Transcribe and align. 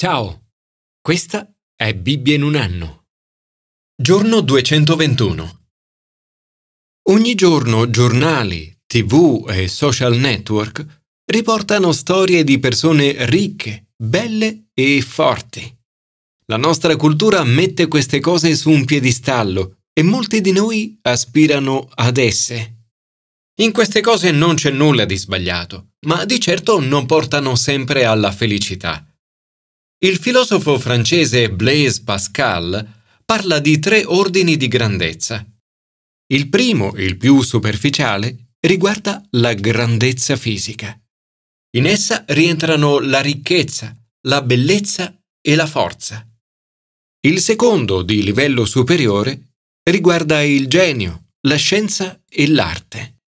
Ciao, 0.00 0.52
questa 1.00 1.52
è 1.74 1.92
Bibbia 1.92 2.36
in 2.36 2.44
un 2.44 2.54
anno. 2.54 3.06
Giorno 4.00 4.42
221. 4.42 5.66
Ogni 7.08 7.34
giorno 7.34 7.90
giornali, 7.90 8.78
tv 8.86 9.44
e 9.50 9.66
social 9.66 10.16
network 10.16 11.02
riportano 11.24 11.90
storie 11.90 12.44
di 12.44 12.60
persone 12.60 13.26
ricche, 13.26 13.88
belle 13.96 14.68
e 14.72 15.02
forti. 15.02 15.76
La 16.46 16.58
nostra 16.58 16.94
cultura 16.94 17.42
mette 17.42 17.88
queste 17.88 18.20
cose 18.20 18.54
su 18.54 18.70
un 18.70 18.84
piedistallo 18.84 19.78
e 19.92 20.04
molti 20.04 20.40
di 20.40 20.52
noi 20.52 20.96
aspirano 21.02 21.88
ad 21.96 22.18
esse. 22.18 22.84
In 23.62 23.72
queste 23.72 24.00
cose 24.00 24.30
non 24.30 24.54
c'è 24.54 24.70
nulla 24.70 25.04
di 25.04 25.16
sbagliato, 25.16 25.94
ma 26.06 26.24
di 26.24 26.38
certo 26.38 26.78
non 26.78 27.04
portano 27.04 27.56
sempre 27.56 28.04
alla 28.04 28.30
felicità. 28.30 29.02
Il 30.00 30.18
filosofo 30.18 30.78
francese 30.78 31.50
Blaise 31.50 32.04
Pascal 32.04 32.86
parla 33.24 33.58
di 33.58 33.80
tre 33.80 34.04
ordini 34.04 34.56
di 34.56 34.68
grandezza. 34.68 35.44
Il 36.32 36.48
primo, 36.48 36.94
il 36.94 37.16
più 37.16 37.42
superficiale, 37.42 38.52
riguarda 38.60 39.20
la 39.30 39.54
grandezza 39.54 40.36
fisica. 40.36 40.96
In 41.76 41.84
essa 41.84 42.24
rientrano 42.28 43.00
la 43.00 43.20
ricchezza, 43.20 43.92
la 44.28 44.40
bellezza 44.40 45.20
e 45.40 45.56
la 45.56 45.66
forza. 45.66 46.24
Il 47.26 47.40
secondo, 47.40 48.02
di 48.02 48.22
livello 48.22 48.66
superiore, 48.66 49.54
riguarda 49.82 50.42
il 50.42 50.68
genio, 50.68 51.30
la 51.48 51.56
scienza 51.56 52.22
e 52.28 52.48
l'arte. 52.48 53.22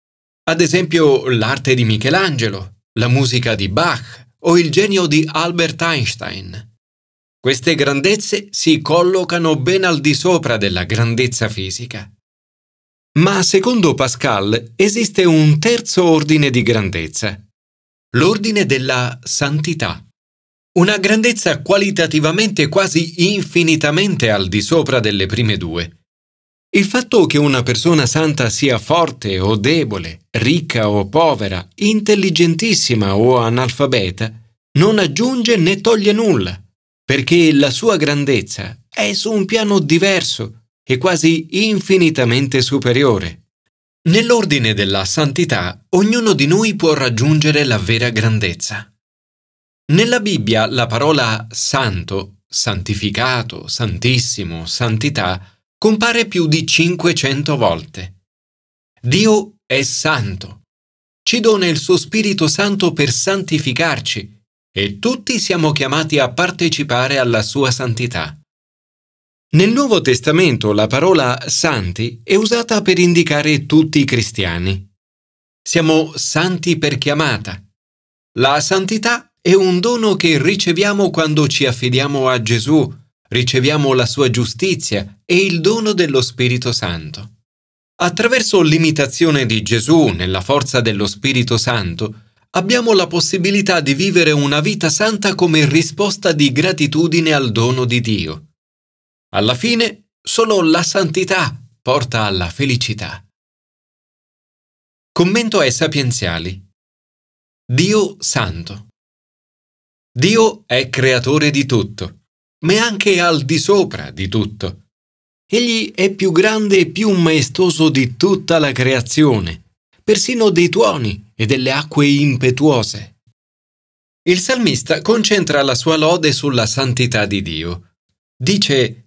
Ad 0.44 0.62
esempio 0.62 1.28
l'arte 1.30 1.74
di 1.74 1.84
Michelangelo, 1.84 2.82
la 3.00 3.08
musica 3.08 3.56
di 3.56 3.70
Bach 3.70 4.28
o 4.44 4.58
il 4.58 4.72
genio 4.72 5.08
di 5.08 5.28
Albert 5.30 5.82
Einstein. 5.82 6.78
Queste 7.40 7.76
grandezze 7.76 8.48
si 8.52 8.82
collocano 8.82 9.56
ben 9.56 9.86
al 9.86 10.02
di 10.02 10.14
sopra 10.14 10.58
della 10.58 10.84
grandezza 10.84 11.48
fisica. 11.50 12.12
Ma 13.20 13.42
secondo 13.44 13.96
Pascal 13.96 14.74
esiste 14.76 15.26
un 15.26 15.58
terzo 15.60 16.04
ordine 16.04 16.50
di 16.50 16.62
grandezza, 16.62 17.42
l'ordine 18.16 18.66
della 18.66 19.18
santità. 19.24 20.04
Una 20.78 20.98
grandezza 20.98 21.62
qualitativamente 21.62 22.68
quasi 22.68 23.34
infinitamente 23.34 24.30
al 24.30 24.48
di 24.48 24.62
sopra 24.62 25.00
delle 25.00 25.26
prime 25.26 25.58
due. 25.58 25.99
Il 26.72 26.86
fatto 26.86 27.26
che 27.26 27.40
una 27.40 27.64
persona 27.64 28.06
santa 28.06 28.50
sia 28.50 28.78
forte 28.78 29.40
o 29.40 29.56
debole, 29.56 30.28
ricca 30.32 30.88
o 30.88 31.08
povera, 31.08 31.68
intelligentissima 31.76 33.16
o 33.16 33.38
analfabeta, 33.38 34.32
non 34.78 35.00
aggiunge 35.00 35.58
né 35.58 35.82
toglie 35.82 36.12
nulla, 36.12 36.62
perché 37.04 37.52
la 37.54 37.72
sua 37.72 37.98
grandezza 37.98 38.78
è 38.88 39.14
su 39.14 39.32
un 39.32 39.46
piano 39.46 39.80
diverso 39.80 40.66
e 40.84 41.00
quasi 41.00 41.48
infinitamente 41.68 42.62
superiore. 42.62 43.46
Nell'ordine 44.10 44.76
della 44.76 45.06
santità, 45.06 45.84
ognuno 45.90 46.34
di 46.34 46.46
noi 46.46 46.76
può 46.76 46.94
raggiungere 46.94 47.64
la 47.64 47.80
vera 47.80 48.10
grandezza. 48.10 48.94
Nella 49.92 50.20
Bibbia 50.20 50.68
la 50.68 50.86
parola 50.86 51.48
santo, 51.50 52.42
santificato, 52.48 53.68
santissimo, 53.68 54.68
santità 54.68 55.59
compare 55.80 56.28
più 56.28 56.46
di 56.48 56.68
500 56.68 57.56
volte. 57.56 58.24
Dio 59.02 59.56
è 59.66 59.82
santo. 59.82 60.64
Ci 61.24 61.40
dona 61.40 61.68
il 61.68 61.78
suo 61.78 61.96
Spirito 61.96 62.50
Santo 62.50 62.92
per 62.92 63.10
santificarci 63.10 64.42
e 64.72 65.00
tutti 65.00 65.40
siamo 65.40 65.72
chiamati 65.72 66.20
a 66.20 66.34
partecipare 66.34 67.18
alla 67.18 67.42
sua 67.42 67.72
santità. 67.72 68.38
Nel 69.52 69.72
Nuovo 69.72 70.02
Testamento 70.02 70.74
la 70.74 70.88
parola 70.88 71.46
santi 71.48 72.20
è 72.26 72.36
usata 72.36 72.82
per 72.82 73.00
indicare 73.00 73.66
tutti 73.66 74.00
i 74.00 74.06
cristiani. 74.06 74.86
Siamo 75.62 76.12
santi 76.16 76.78
per 76.78 76.98
chiamata. 76.98 77.64
La 78.38 78.60
santità 78.60 79.32
è 79.42 79.54
un 79.54 79.80
dono 79.80 80.16
che 80.16 80.42
riceviamo 80.42 81.10
quando 81.10 81.48
ci 81.48 81.66
affidiamo 81.66 82.28
a 82.28 82.42
Gesù 82.42 82.94
riceviamo 83.30 83.94
la 83.94 84.06
sua 84.06 84.30
giustizia 84.30 85.22
e 85.26 85.38
il 85.38 85.62
dono 85.62 85.94
dello 85.94 86.22
Spirito 86.22 86.72
Santo. 86.72 87.36
Attraverso 88.02 88.62
l'imitazione 88.62 89.46
di 89.46 89.62
Gesù 89.62 90.08
nella 90.08 90.42
forza 90.42 90.82
dello 90.82 91.06
Spirito 91.06 91.58
Santo, 91.58 92.32
abbiamo 92.52 92.94
la 92.94 93.08
possibilità 93.08 93.82
di 93.82 93.94
vivere 93.94 94.32
una 94.32 94.62
vita 94.62 94.90
santa 94.90 95.36
come 95.36 95.68
risposta 95.68 96.32
di 96.32 96.52
gratitudine 96.52 97.34
al 97.34 97.52
dono 97.52 97.86
di 97.86 98.00
Dio. 98.02 98.54
Alla 99.34 99.54
fine, 99.54 100.10
solo 100.22 100.62
la 100.62 100.82
santità 100.82 101.56
porta 101.82 102.24
alla 102.24 102.50
felicità. 102.50 103.24
Commento 105.12 105.60
ai 105.60 105.72
sapienziali. 105.72 106.66
Dio 107.72 108.16
Santo. 108.20 108.88
Dio 110.12 110.64
è 110.66 110.90
creatore 110.90 111.52
di 111.52 111.66
tutto 111.66 112.19
ma 112.66 112.74
è 112.74 112.78
anche 112.78 113.20
al 113.20 113.44
di 113.44 113.58
sopra 113.58 114.12
di 114.12 114.28
tutto. 114.28 114.88
Egli 115.52 115.92
è 115.94 116.14
più 116.14 116.32
grande 116.32 116.80
e 116.80 116.86
più 116.88 117.12
maestoso 117.12 117.90
di 117.90 118.16
tutta 118.18 118.60
la 118.60 118.72
creazione, 118.72 119.64
persino 120.04 120.50
dei 120.50 120.70
tuoni 120.70 121.32
e 121.36 121.46
delle 121.46 121.72
acque 121.72 122.08
impetuose. 122.08 123.18
Il 124.30 124.40
salmista 124.40 125.02
concentra 125.02 125.64
la 125.64 125.76
sua 125.76 125.96
lode 125.96 126.32
sulla 126.34 126.68
santità 126.68 127.26
di 127.26 127.42
Dio. 127.42 127.94
Dice 128.38 129.06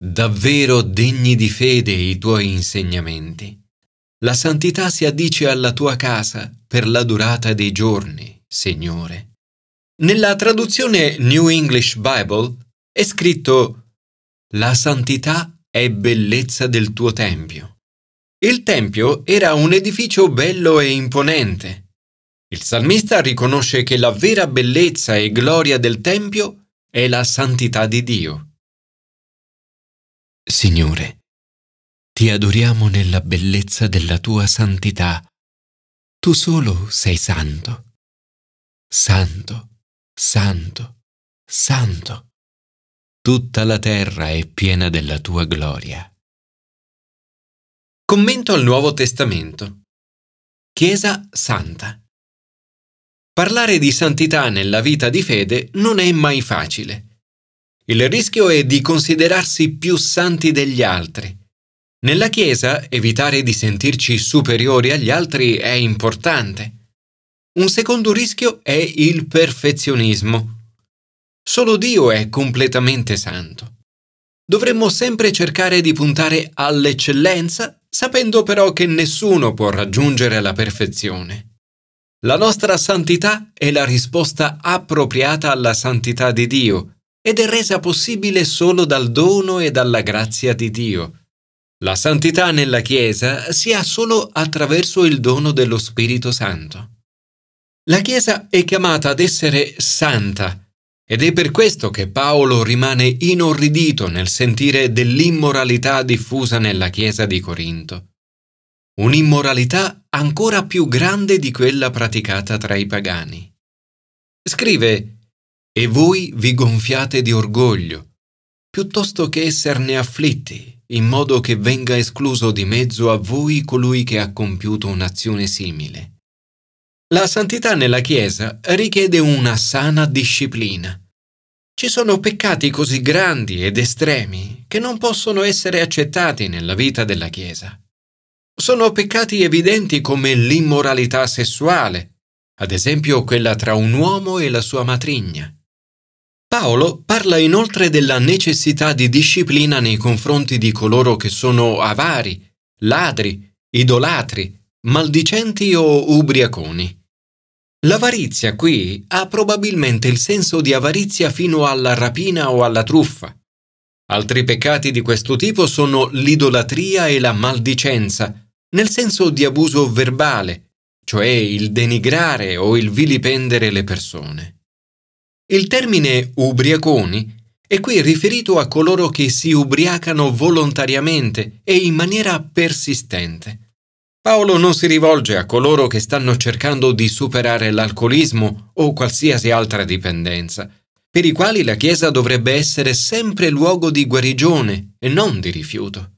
Davvero 0.00 0.82
degni 0.82 1.34
di 1.34 1.48
fede 1.48 1.90
i 1.90 2.18
tuoi 2.18 2.52
insegnamenti. 2.52 3.58
La 4.24 4.34
santità 4.34 4.90
si 4.90 5.04
addice 5.04 5.48
alla 5.48 5.72
tua 5.72 5.96
casa 5.96 6.52
per 6.66 6.86
la 6.86 7.02
durata 7.02 7.52
dei 7.52 7.72
giorni, 7.72 8.40
Signore. 8.46 9.30
Nella 10.02 10.36
traduzione 10.36 11.16
New 11.18 11.48
English 11.48 11.96
Bible 11.96 12.54
è 12.92 13.02
scritto 13.04 13.92
La 14.54 14.74
santità 14.74 15.56
è 15.70 15.90
bellezza 15.90 16.66
del 16.66 16.92
tuo 16.92 17.12
tempio. 17.12 17.78
Il 18.38 18.62
tempio 18.62 19.26
era 19.26 19.54
un 19.54 19.72
edificio 19.72 20.30
bello 20.30 20.80
e 20.80 20.90
imponente. 20.90 21.90
Il 22.48 22.62
salmista 22.62 23.20
riconosce 23.20 23.82
che 23.82 23.96
la 23.96 24.10
vera 24.10 24.46
bellezza 24.46 25.16
e 25.16 25.30
gloria 25.30 25.78
del 25.78 26.00
tempio 26.00 26.68
è 26.90 27.08
la 27.08 27.24
santità 27.24 27.86
di 27.86 28.02
Dio. 28.02 28.56
Signore, 30.42 31.24
ti 32.12 32.30
adoriamo 32.30 32.88
nella 32.88 33.20
bellezza 33.20 33.86
della 33.86 34.18
tua 34.18 34.46
santità. 34.46 35.22
Tu 36.18 36.32
solo 36.32 36.88
sei 36.88 37.16
santo. 37.16 37.92
Santo, 38.88 39.68
santo, 40.14 41.00
santo 41.44 42.27
tutta 43.28 43.62
la 43.64 43.78
terra 43.78 44.30
è 44.30 44.46
piena 44.46 44.88
della 44.88 45.18
tua 45.18 45.44
gloria. 45.44 46.10
Commento 48.06 48.54
al 48.54 48.62
Nuovo 48.62 48.94
Testamento. 48.94 49.82
Chiesa 50.72 51.28
Santa. 51.30 52.02
Parlare 53.34 53.78
di 53.78 53.92
santità 53.92 54.48
nella 54.48 54.80
vita 54.80 55.10
di 55.10 55.22
fede 55.22 55.68
non 55.74 55.98
è 55.98 56.10
mai 56.10 56.40
facile. 56.40 57.18
Il 57.84 58.08
rischio 58.08 58.48
è 58.48 58.64
di 58.64 58.80
considerarsi 58.80 59.72
più 59.72 59.96
santi 59.96 60.50
degli 60.50 60.82
altri. 60.82 61.38
Nella 62.06 62.30
Chiesa 62.30 62.90
evitare 62.90 63.42
di 63.42 63.52
sentirci 63.52 64.16
superiori 64.16 64.90
agli 64.90 65.10
altri 65.10 65.56
è 65.56 65.72
importante. 65.72 66.92
Un 67.58 67.68
secondo 67.68 68.10
rischio 68.10 68.60
è 68.62 68.72
il 68.72 69.26
perfezionismo 69.26 70.57
Solo 71.50 71.78
Dio 71.78 72.10
è 72.10 72.28
completamente 72.28 73.16
santo. 73.16 73.76
Dovremmo 74.44 74.90
sempre 74.90 75.32
cercare 75.32 75.80
di 75.80 75.94
puntare 75.94 76.50
all'eccellenza, 76.52 77.80
sapendo 77.88 78.42
però 78.42 78.74
che 78.74 78.84
nessuno 78.84 79.54
può 79.54 79.70
raggiungere 79.70 80.42
la 80.42 80.52
perfezione. 80.52 81.60
La 82.26 82.36
nostra 82.36 82.76
santità 82.76 83.50
è 83.54 83.70
la 83.70 83.86
risposta 83.86 84.58
appropriata 84.60 85.50
alla 85.50 85.72
santità 85.72 86.32
di 86.32 86.46
Dio 86.46 86.96
ed 87.26 87.38
è 87.38 87.46
resa 87.46 87.78
possibile 87.78 88.44
solo 88.44 88.84
dal 88.84 89.10
dono 89.10 89.58
e 89.58 89.70
dalla 89.70 90.02
grazia 90.02 90.52
di 90.52 90.70
Dio. 90.70 91.28
La 91.82 91.94
santità 91.94 92.50
nella 92.50 92.80
Chiesa 92.80 93.52
si 93.52 93.72
ha 93.72 93.82
solo 93.82 94.28
attraverso 94.30 95.06
il 95.06 95.18
dono 95.18 95.52
dello 95.52 95.78
Spirito 95.78 96.30
Santo. 96.30 96.90
La 97.88 98.00
Chiesa 98.00 98.48
è 98.50 98.64
chiamata 98.64 99.08
ad 99.08 99.20
essere 99.20 99.76
santa 99.78 100.67
ed 101.10 101.22
è 101.22 101.32
per 101.32 101.50
questo 101.52 101.88
che 101.88 102.08
Paolo 102.08 102.62
rimane 102.62 103.06
inorridito 103.20 104.08
nel 104.08 104.28
sentire 104.28 104.92
dell'immoralità 104.92 106.02
diffusa 106.02 106.58
nella 106.58 106.90
Chiesa 106.90 107.24
di 107.24 107.40
Corinto. 107.40 108.10
Un'immoralità 109.00 110.04
ancora 110.10 110.66
più 110.66 110.86
grande 110.86 111.38
di 111.38 111.50
quella 111.50 111.88
praticata 111.88 112.58
tra 112.58 112.74
i 112.74 112.84
pagani. 112.84 113.50
Scrive, 114.46 115.20
e 115.72 115.86
voi 115.86 116.30
vi 116.36 116.52
gonfiate 116.52 117.22
di 117.22 117.32
orgoglio, 117.32 118.16
piuttosto 118.68 119.30
che 119.30 119.44
esserne 119.44 119.96
afflitti, 119.96 120.78
in 120.88 121.06
modo 121.06 121.40
che 121.40 121.56
venga 121.56 121.96
escluso 121.96 122.50
di 122.50 122.66
mezzo 122.66 123.10
a 123.10 123.16
voi 123.16 123.62
colui 123.64 124.04
che 124.04 124.18
ha 124.18 124.30
compiuto 124.32 124.88
un'azione 124.88 125.46
simile. 125.46 126.17
La 127.14 127.26
santità 127.26 127.74
nella 127.74 128.00
Chiesa 128.00 128.60
richiede 128.64 129.18
una 129.18 129.56
sana 129.56 130.04
disciplina. 130.04 131.00
Ci 131.72 131.88
sono 131.88 132.20
peccati 132.20 132.68
così 132.68 133.00
grandi 133.00 133.64
ed 133.64 133.78
estremi 133.78 134.66
che 134.68 134.78
non 134.78 134.98
possono 134.98 135.42
essere 135.42 135.80
accettati 135.80 136.48
nella 136.48 136.74
vita 136.74 137.04
della 137.04 137.28
Chiesa. 137.28 137.80
Sono 138.54 138.92
peccati 138.92 139.42
evidenti 139.42 140.02
come 140.02 140.34
l'immoralità 140.34 141.26
sessuale, 141.26 142.16
ad 142.60 142.72
esempio 142.72 143.24
quella 143.24 143.54
tra 143.54 143.72
un 143.72 143.94
uomo 143.94 144.38
e 144.38 144.50
la 144.50 144.60
sua 144.60 144.82
matrigna. 144.82 145.50
Paolo 146.46 147.02
parla 147.06 147.38
inoltre 147.38 147.88
della 147.88 148.18
necessità 148.18 148.92
di 148.92 149.08
disciplina 149.08 149.80
nei 149.80 149.96
confronti 149.96 150.58
di 150.58 150.72
coloro 150.72 151.16
che 151.16 151.30
sono 151.30 151.80
avari, 151.80 152.46
ladri, 152.80 153.50
idolatri, 153.70 154.54
maldicenti 154.82 155.74
o 155.74 156.14
ubriaconi. 156.16 156.97
L'avarizia 157.86 158.56
qui 158.56 159.04
ha 159.08 159.28
probabilmente 159.28 160.08
il 160.08 160.18
senso 160.18 160.60
di 160.60 160.72
avarizia 160.72 161.30
fino 161.30 161.64
alla 161.64 161.94
rapina 161.94 162.50
o 162.50 162.64
alla 162.64 162.82
truffa. 162.82 163.32
Altri 164.10 164.42
peccati 164.42 164.90
di 164.90 165.00
questo 165.00 165.36
tipo 165.36 165.66
sono 165.68 166.08
l'idolatria 166.08 167.06
e 167.06 167.20
la 167.20 167.32
maldicenza, 167.32 168.34
nel 168.70 168.88
senso 168.88 169.30
di 169.30 169.44
abuso 169.44 169.92
verbale, 169.92 170.70
cioè 171.04 171.26
il 171.26 171.70
denigrare 171.70 172.56
o 172.56 172.76
il 172.76 172.90
vilipendere 172.90 173.70
le 173.70 173.84
persone. 173.84 174.56
Il 175.52 175.68
termine 175.68 176.32
ubriaconi 176.34 177.36
è 177.64 177.78
qui 177.78 178.02
riferito 178.02 178.58
a 178.58 178.66
coloro 178.66 179.08
che 179.08 179.28
si 179.28 179.52
ubriacano 179.52 180.34
volontariamente 180.34 181.60
e 181.62 181.76
in 181.76 181.94
maniera 181.94 182.42
persistente. 182.42 183.67
Paolo 184.20 184.58
non 184.58 184.74
si 184.74 184.86
rivolge 184.86 185.36
a 185.36 185.46
coloro 185.46 185.86
che 185.86 186.00
stanno 186.00 186.36
cercando 186.36 186.92
di 186.92 187.08
superare 187.08 187.70
l'alcolismo 187.70 188.72
o 188.74 188.92
qualsiasi 188.92 189.50
altra 189.50 189.84
dipendenza, 189.84 190.68
per 191.10 191.24
i 191.24 191.32
quali 191.32 191.62
la 191.62 191.76
Chiesa 191.76 192.10
dovrebbe 192.10 192.52
essere 192.52 192.94
sempre 192.94 193.48
luogo 193.48 193.90
di 193.90 194.06
guarigione 194.06 194.94
e 194.98 195.08
non 195.08 195.40
di 195.40 195.50
rifiuto. 195.50 196.16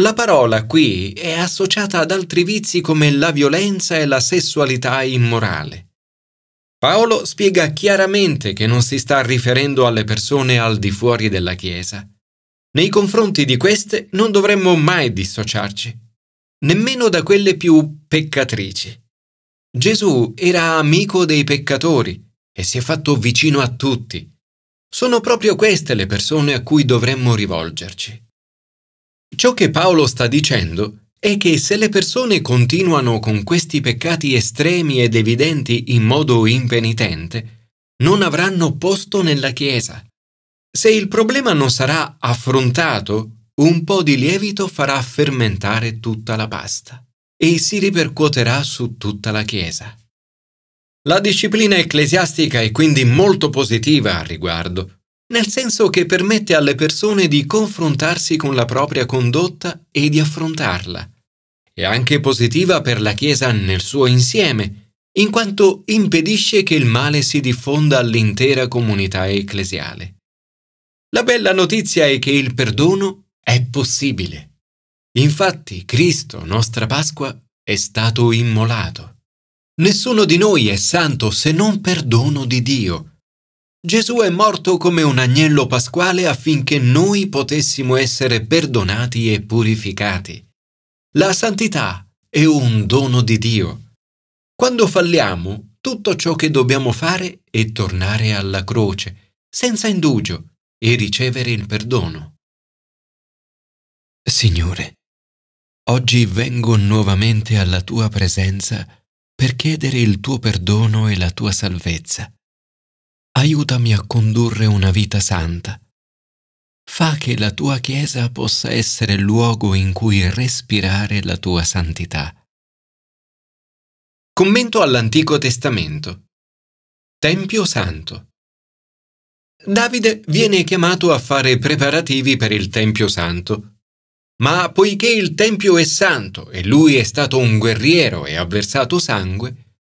La 0.00 0.12
parola 0.12 0.66
qui 0.66 1.12
è 1.12 1.32
associata 1.32 2.00
ad 2.00 2.10
altri 2.10 2.44
vizi 2.44 2.80
come 2.80 3.10
la 3.10 3.30
violenza 3.30 3.96
e 3.96 4.06
la 4.06 4.20
sessualità 4.20 5.02
immorale. 5.02 5.88
Paolo 6.78 7.24
spiega 7.24 7.68
chiaramente 7.68 8.52
che 8.52 8.66
non 8.66 8.82
si 8.82 8.98
sta 8.98 9.20
riferendo 9.22 9.86
alle 9.86 10.04
persone 10.04 10.58
al 10.58 10.78
di 10.78 10.90
fuori 10.90 11.28
della 11.28 11.54
Chiesa. 11.54 12.06
Nei 12.72 12.88
confronti 12.88 13.44
di 13.44 13.56
queste 13.56 14.08
non 14.12 14.30
dovremmo 14.30 14.76
mai 14.76 15.12
dissociarci 15.12 15.99
nemmeno 16.64 17.08
da 17.08 17.22
quelle 17.22 17.56
più 17.56 18.04
peccatrici. 18.06 18.98
Gesù 19.76 20.32
era 20.36 20.76
amico 20.76 21.24
dei 21.24 21.44
peccatori 21.44 22.22
e 22.52 22.62
si 22.62 22.78
è 22.78 22.80
fatto 22.80 23.16
vicino 23.16 23.60
a 23.60 23.68
tutti. 23.68 24.28
Sono 24.92 25.20
proprio 25.20 25.54
queste 25.54 25.94
le 25.94 26.06
persone 26.06 26.52
a 26.54 26.62
cui 26.62 26.84
dovremmo 26.84 27.34
rivolgerci. 27.34 28.28
Ciò 29.36 29.54
che 29.54 29.70
Paolo 29.70 30.06
sta 30.06 30.26
dicendo 30.26 31.10
è 31.18 31.36
che 31.36 31.58
se 31.58 31.76
le 31.76 31.88
persone 31.88 32.40
continuano 32.40 33.20
con 33.20 33.44
questi 33.44 33.80
peccati 33.80 34.34
estremi 34.34 35.00
ed 35.00 35.14
evidenti 35.14 35.94
in 35.94 36.02
modo 36.02 36.46
impenitente, 36.46 37.68
non 38.02 38.22
avranno 38.22 38.76
posto 38.76 39.22
nella 39.22 39.50
Chiesa. 39.50 40.04
Se 40.72 40.90
il 40.90 41.08
problema 41.08 41.52
non 41.52 41.70
sarà 41.70 42.16
affrontato, 42.18 43.39
un 43.60 43.84
po' 43.84 44.02
di 44.02 44.16
lievito 44.16 44.66
farà 44.68 45.00
fermentare 45.02 46.00
tutta 46.00 46.36
la 46.36 46.48
pasta 46.48 47.04
e 47.36 47.58
si 47.58 47.78
ripercuoterà 47.78 48.62
su 48.62 48.96
tutta 48.96 49.30
la 49.30 49.42
Chiesa. 49.42 49.94
La 51.08 51.20
disciplina 51.20 51.76
ecclesiastica 51.76 52.60
è 52.60 52.70
quindi 52.70 53.04
molto 53.04 53.48
positiva 53.48 54.18
al 54.18 54.26
riguardo, 54.26 55.00
nel 55.32 55.46
senso 55.46 55.88
che 55.88 56.06
permette 56.06 56.54
alle 56.54 56.74
persone 56.74 57.28
di 57.28 57.46
confrontarsi 57.46 58.36
con 58.36 58.54
la 58.54 58.64
propria 58.64 59.06
condotta 59.06 59.86
e 59.90 60.08
di 60.08 60.20
affrontarla. 60.20 61.10
È 61.72 61.84
anche 61.84 62.20
positiva 62.20 62.82
per 62.82 63.00
la 63.00 63.12
Chiesa 63.12 63.52
nel 63.52 63.80
suo 63.80 64.06
insieme, 64.06 64.94
in 65.18 65.30
quanto 65.30 65.82
impedisce 65.86 66.62
che 66.62 66.74
il 66.74 66.84
male 66.84 67.22
si 67.22 67.40
diffonda 67.40 67.98
all'intera 67.98 68.68
comunità 68.68 69.28
ecclesiale. 69.28 70.16
La 71.14 71.22
bella 71.22 71.52
notizia 71.52 72.06
è 72.06 72.18
che 72.18 72.30
il 72.30 72.54
perdono 72.54 73.29
è 73.50 73.64
possibile. 73.64 74.58
Infatti 75.18 75.84
Cristo, 75.84 76.44
nostra 76.44 76.86
Pasqua, 76.86 77.36
è 77.62 77.74
stato 77.74 78.30
immolato. 78.30 79.16
Nessuno 79.80 80.24
di 80.24 80.36
noi 80.36 80.68
è 80.68 80.76
santo 80.76 81.32
se 81.32 81.50
non 81.50 81.80
per 81.80 82.04
dono 82.04 82.44
di 82.44 82.62
Dio. 82.62 83.16
Gesù 83.84 84.18
è 84.18 84.30
morto 84.30 84.76
come 84.76 85.02
un 85.02 85.18
agnello 85.18 85.66
pasquale 85.66 86.28
affinché 86.28 86.78
noi 86.78 87.28
potessimo 87.28 87.96
essere 87.96 88.46
perdonati 88.46 89.32
e 89.32 89.42
purificati. 89.42 90.46
La 91.14 91.32
santità 91.32 92.06
è 92.28 92.44
un 92.44 92.86
dono 92.86 93.20
di 93.22 93.36
Dio. 93.38 93.94
Quando 94.54 94.86
falliamo, 94.86 95.76
tutto 95.80 96.14
ciò 96.14 96.36
che 96.36 96.50
dobbiamo 96.50 96.92
fare 96.92 97.40
è 97.50 97.72
tornare 97.72 98.32
alla 98.32 98.62
croce, 98.62 99.34
senza 99.48 99.88
indugio, 99.88 100.50
e 100.78 100.94
ricevere 100.94 101.50
il 101.50 101.66
perdono. 101.66 102.36
Signore, 104.30 105.00
oggi 105.90 106.24
vengo 106.24 106.76
nuovamente 106.76 107.58
alla 107.58 107.82
tua 107.82 108.08
presenza 108.08 108.86
per 109.34 109.56
chiedere 109.56 109.98
il 109.98 110.20
tuo 110.20 110.38
perdono 110.38 111.08
e 111.08 111.16
la 111.16 111.30
tua 111.30 111.50
salvezza. 111.50 112.32
Aiutami 113.32 113.92
a 113.92 114.06
condurre 114.06 114.66
una 114.66 114.92
vita 114.92 115.18
santa. 115.18 115.78
Fa 116.88 117.16
che 117.16 117.36
la 117.36 117.50
tua 117.50 117.78
Chiesa 117.80 118.30
possa 118.30 118.70
essere 118.70 119.16
luogo 119.16 119.74
in 119.74 119.92
cui 119.92 120.28
respirare 120.30 121.22
la 121.22 121.36
tua 121.36 121.64
santità. 121.64 122.32
Commento 124.32 124.80
all'Antico 124.80 125.38
Testamento. 125.38 126.26
Tempio 127.18 127.64
Santo. 127.64 128.28
Davide 129.62 130.22
viene 130.28 130.62
chiamato 130.64 131.12
a 131.12 131.18
fare 131.18 131.58
preparativi 131.58 132.36
per 132.36 132.52
il 132.52 132.68
Tempio 132.68 133.08
Santo 133.08 133.69
ma 134.40 134.70
poiché 134.72 135.08
il 135.08 135.34
Tempio 135.34 135.76
è 135.76 135.84
santo 135.84 136.50
e 136.50 136.64
lui 136.64 136.96
è 136.96 137.02
stato 137.02 137.38
un 137.38 137.58
guerriero 137.58 138.26
e 138.26 138.36
ha 138.36 138.44
versato 138.44 138.98
sangue, 138.98 139.74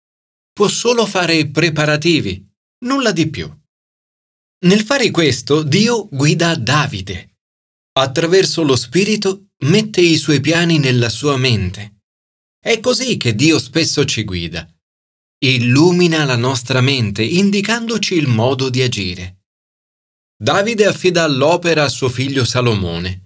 può 0.52 0.68
solo 0.68 1.06
fare 1.06 1.48
preparativi, 1.48 2.44
nulla 2.84 3.12
di 3.12 3.28
più. 3.28 3.50
Nel 4.64 4.80
fare 4.80 5.10
questo 5.10 5.62
Dio 5.62 6.08
guida 6.10 6.54
Davide. 6.56 7.34
Attraverso 7.98 8.62
lo 8.62 8.76
Spirito 8.76 9.48
mette 9.64 10.00
i 10.00 10.16
suoi 10.16 10.40
piani 10.40 10.78
nella 10.78 11.10
sua 11.10 11.36
mente. 11.36 12.00
È 12.58 12.80
così 12.80 13.16
che 13.16 13.34
Dio 13.34 13.58
spesso 13.58 14.04
ci 14.04 14.24
guida. 14.24 14.66
Illumina 15.38 16.24
la 16.24 16.36
nostra 16.36 16.80
mente 16.80 17.22
indicandoci 17.22 18.14
il 18.14 18.26
modo 18.26 18.70
di 18.70 18.80
agire. 18.80 19.42
Davide 20.34 20.86
affida 20.86 21.26
l'opera 21.26 21.84
a 21.84 21.88
suo 21.88 22.08
figlio 22.08 22.44
Salomone 22.44 23.25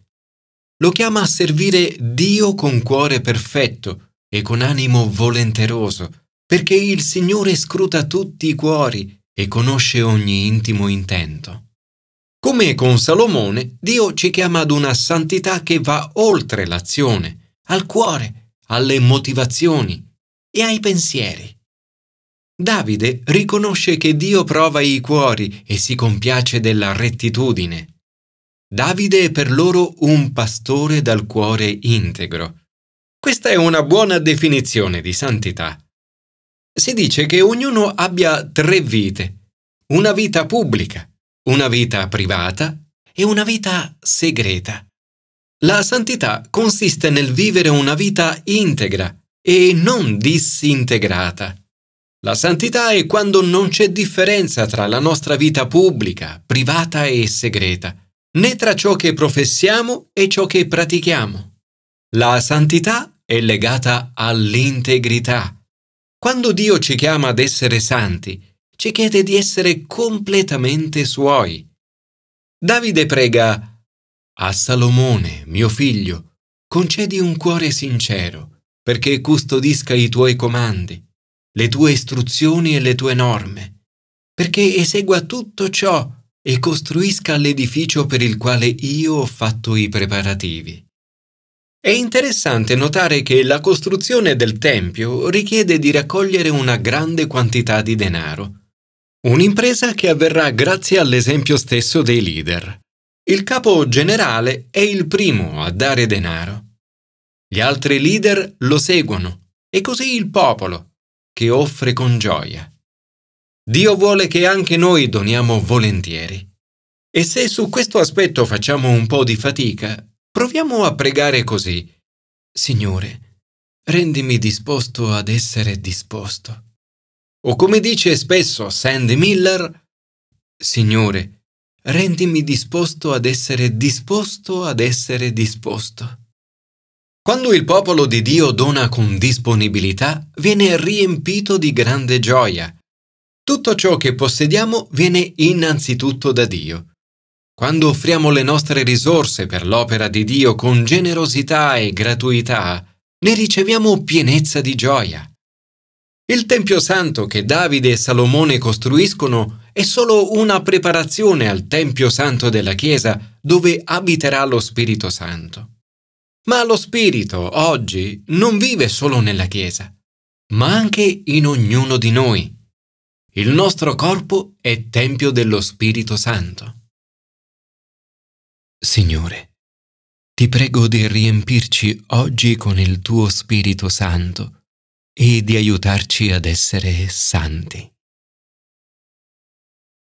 lo 0.82 0.90
chiama 0.90 1.22
a 1.22 1.26
servire 1.26 1.96
Dio 1.98 2.54
con 2.54 2.82
cuore 2.82 3.20
perfetto 3.20 4.14
e 4.28 4.42
con 4.42 4.62
animo 4.62 5.10
volenteroso, 5.10 6.10
perché 6.46 6.74
il 6.74 7.02
Signore 7.02 7.54
scruta 7.54 8.06
tutti 8.06 8.48
i 8.48 8.54
cuori 8.54 9.18
e 9.32 9.48
conosce 9.48 10.02
ogni 10.02 10.46
intimo 10.46 10.88
intento. 10.88 11.66
Come 12.38 12.74
con 12.74 12.98
Salomone, 12.98 13.76
Dio 13.78 14.14
ci 14.14 14.30
chiama 14.30 14.60
ad 14.60 14.70
una 14.70 14.94
santità 14.94 15.62
che 15.62 15.78
va 15.78 16.10
oltre 16.14 16.66
l'azione, 16.66 17.56
al 17.66 17.84
cuore, 17.84 18.54
alle 18.68 18.98
motivazioni 18.98 20.02
e 20.50 20.62
ai 20.62 20.80
pensieri. 20.80 21.54
Davide 22.60 23.20
riconosce 23.24 23.96
che 23.96 24.16
Dio 24.16 24.44
prova 24.44 24.80
i 24.80 25.00
cuori 25.00 25.62
e 25.66 25.76
si 25.76 25.94
compiace 25.94 26.60
della 26.60 26.92
rettitudine. 26.92 27.99
Davide 28.72 29.24
è 29.24 29.30
per 29.32 29.50
loro 29.50 29.94
un 30.04 30.32
pastore 30.32 31.02
dal 31.02 31.26
cuore 31.26 31.76
integro. 31.82 32.60
Questa 33.18 33.48
è 33.48 33.56
una 33.56 33.82
buona 33.82 34.18
definizione 34.18 35.00
di 35.00 35.12
santità. 35.12 35.76
Si 36.72 36.94
dice 36.94 37.26
che 37.26 37.40
ognuno 37.40 37.88
abbia 37.88 38.48
tre 38.48 38.80
vite, 38.80 39.38
una 39.88 40.12
vita 40.12 40.46
pubblica, 40.46 41.04
una 41.48 41.66
vita 41.66 42.06
privata 42.06 42.78
e 43.12 43.24
una 43.24 43.42
vita 43.42 43.92
segreta. 43.98 44.86
La 45.64 45.82
santità 45.82 46.46
consiste 46.48 47.10
nel 47.10 47.32
vivere 47.32 47.70
una 47.70 47.94
vita 47.94 48.40
integra 48.44 49.12
e 49.42 49.72
non 49.74 50.16
disintegrata. 50.16 51.56
La 52.24 52.36
santità 52.36 52.92
è 52.92 53.04
quando 53.06 53.42
non 53.44 53.68
c'è 53.68 53.90
differenza 53.90 54.64
tra 54.66 54.86
la 54.86 55.00
nostra 55.00 55.34
vita 55.34 55.66
pubblica, 55.66 56.40
privata 56.46 57.04
e 57.06 57.26
segreta, 57.26 57.99
né 58.38 58.54
tra 58.56 58.74
ciò 58.74 58.94
che 58.94 59.12
professiamo 59.12 60.10
e 60.12 60.28
ciò 60.28 60.46
che 60.46 60.66
pratichiamo. 60.66 61.58
La 62.16 62.40
santità 62.40 63.20
è 63.24 63.40
legata 63.40 64.12
all'integrità. 64.14 65.56
Quando 66.18 66.52
Dio 66.52 66.78
ci 66.78 66.94
chiama 66.96 67.28
ad 67.28 67.38
essere 67.38 67.80
santi, 67.80 68.42
ci 68.76 68.92
chiede 68.92 69.22
di 69.22 69.36
essere 69.36 69.86
completamente 69.86 71.04
suoi. 71.04 71.66
Davide 72.58 73.06
prega 73.06 73.82
a 74.38 74.52
Salomone, 74.52 75.44
mio 75.46 75.68
figlio, 75.68 76.36
concedi 76.66 77.18
un 77.18 77.36
cuore 77.36 77.70
sincero, 77.70 78.62
perché 78.82 79.20
custodisca 79.20 79.94
i 79.94 80.08
tuoi 80.08 80.36
comandi, 80.36 81.02
le 81.52 81.68
tue 81.68 81.92
istruzioni 81.92 82.74
e 82.76 82.80
le 82.80 82.94
tue 82.94 83.14
norme, 83.14 83.84
perché 84.32 84.76
esegua 84.76 85.20
tutto 85.22 85.68
ciò 85.68 86.10
e 86.42 86.58
costruisca 86.58 87.36
l'edificio 87.36 88.06
per 88.06 88.22
il 88.22 88.36
quale 88.36 88.66
io 88.66 89.14
ho 89.14 89.26
fatto 89.26 89.76
i 89.76 89.88
preparativi. 89.88 90.84
È 91.82 91.90
interessante 91.90 92.74
notare 92.74 93.22
che 93.22 93.42
la 93.42 93.60
costruzione 93.60 94.36
del 94.36 94.58
Tempio 94.58 95.28
richiede 95.28 95.78
di 95.78 95.90
raccogliere 95.90 96.50
una 96.50 96.76
grande 96.76 97.26
quantità 97.26 97.80
di 97.80 97.94
denaro. 97.94 98.66
Un'impresa 99.28 99.92
che 99.94 100.08
avverrà 100.08 100.50
grazie 100.50 100.98
all'esempio 100.98 101.56
stesso 101.56 102.02
dei 102.02 102.22
leader. 102.22 102.80
Il 103.30 103.44
capo 103.44 103.88
generale 103.88 104.68
è 104.70 104.80
il 104.80 105.06
primo 105.06 105.62
a 105.62 105.70
dare 105.70 106.06
denaro. 106.06 106.64
Gli 107.48 107.60
altri 107.60 108.00
leader 108.00 108.54
lo 108.58 108.78
seguono 108.78 109.48
e 109.68 109.80
così 109.80 110.14
il 110.14 110.28
popolo, 110.30 110.90
che 111.32 111.50
offre 111.50 111.92
con 111.92 112.18
gioia. 112.18 112.70
Dio 113.70 113.94
vuole 113.94 114.26
che 114.26 114.46
anche 114.46 114.76
noi 114.76 115.08
doniamo 115.08 115.60
volentieri. 115.60 116.44
E 117.08 117.22
se 117.22 117.46
su 117.46 117.68
questo 117.68 118.00
aspetto 118.00 118.44
facciamo 118.44 118.90
un 118.90 119.06
po' 119.06 119.22
di 119.22 119.36
fatica, 119.36 120.04
proviamo 120.28 120.82
a 120.82 120.96
pregare 120.96 121.44
così. 121.44 121.88
Signore, 122.52 123.38
rendimi 123.84 124.38
disposto 124.38 125.12
ad 125.12 125.28
essere 125.28 125.78
disposto. 125.80 126.64
O 127.46 127.54
come 127.54 127.78
dice 127.78 128.16
spesso 128.16 128.70
Sandy 128.70 129.14
Miller, 129.14 129.84
Signore, 130.60 131.44
rendimi 131.82 132.42
disposto 132.42 133.12
ad 133.12 133.24
essere 133.24 133.76
disposto 133.76 134.64
ad 134.64 134.80
essere 134.80 135.32
disposto. 135.32 136.22
Quando 137.22 137.52
il 137.52 137.64
popolo 137.64 138.06
di 138.06 138.20
Dio 138.20 138.50
dona 138.50 138.88
con 138.88 139.16
disponibilità, 139.16 140.28
viene 140.40 140.76
riempito 140.76 141.56
di 141.56 141.72
grande 141.72 142.18
gioia. 142.18 142.74
Tutto 143.42 143.74
ciò 143.74 143.96
che 143.96 144.14
possediamo 144.14 144.88
viene 144.92 145.32
innanzitutto 145.36 146.32
da 146.32 146.44
Dio. 146.46 146.92
Quando 147.54 147.88
offriamo 147.88 148.30
le 148.30 148.42
nostre 148.42 148.82
risorse 148.84 149.46
per 149.46 149.66
l'opera 149.66 150.08
di 150.08 150.24
Dio 150.24 150.54
con 150.54 150.84
generosità 150.84 151.76
e 151.76 151.92
gratuità, 151.92 152.84
ne 153.22 153.34
riceviamo 153.34 154.02
pienezza 154.02 154.60
di 154.60 154.74
gioia. 154.74 155.30
Il 156.30 156.46
Tempio 156.46 156.80
Santo 156.80 157.26
che 157.26 157.44
Davide 157.44 157.90
e 157.90 157.96
Salomone 157.96 158.56
costruiscono 158.58 159.62
è 159.72 159.82
solo 159.82 160.32
una 160.38 160.62
preparazione 160.62 161.48
al 161.48 161.66
Tempio 161.66 162.08
Santo 162.08 162.48
della 162.48 162.74
Chiesa 162.74 163.36
dove 163.42 163.80
abiterà 163.82 164.44
lo 164.44 164.60
Spirito 164.60 165.10
Santo. 165.10 165.80
Ma 166.46 166.64
lo 166.64 166.76
Spirito 166.76 167.58
oggi 167.58 168.22
non 168.28 168.58
vive 168.58 168.88
solo 168.88 169.20
nella 169.20 169.46
Chiesa, 169.46 169.92
ma 170.54 170.74
anche 170.74 171.22
in 171.24 171.46
ognuno 171.46 171.96
di 171.96 172.10
noi. 172.10 172.58
Il 173.34 173.50
nostro 173.50 173.94
corpo 173.94 174.56
è 174.60 174.88
Tempio 174.88 175.30
dello 175.30 175.60
Spirito 175.60 176.16
Santo. 176.16 176.88
Signore, 178.76 179.58
ti 180.34 180.48
prego 180.48 180.88
di 180.88 181.06
riempirci 181.06 182.06
oggi 182.08 182.56
con 182.56 182.80
il 182.80 183.00
tuo 183.00 183.28
Spirito 183.28 183.88
Santo 183.88 184.64
e 185.12 185.44
di 185.44 185.54
aiutarci 185.54 186.32
ad 186.32 186.44
essere 186.44 187.08
santi. 187.08 187.88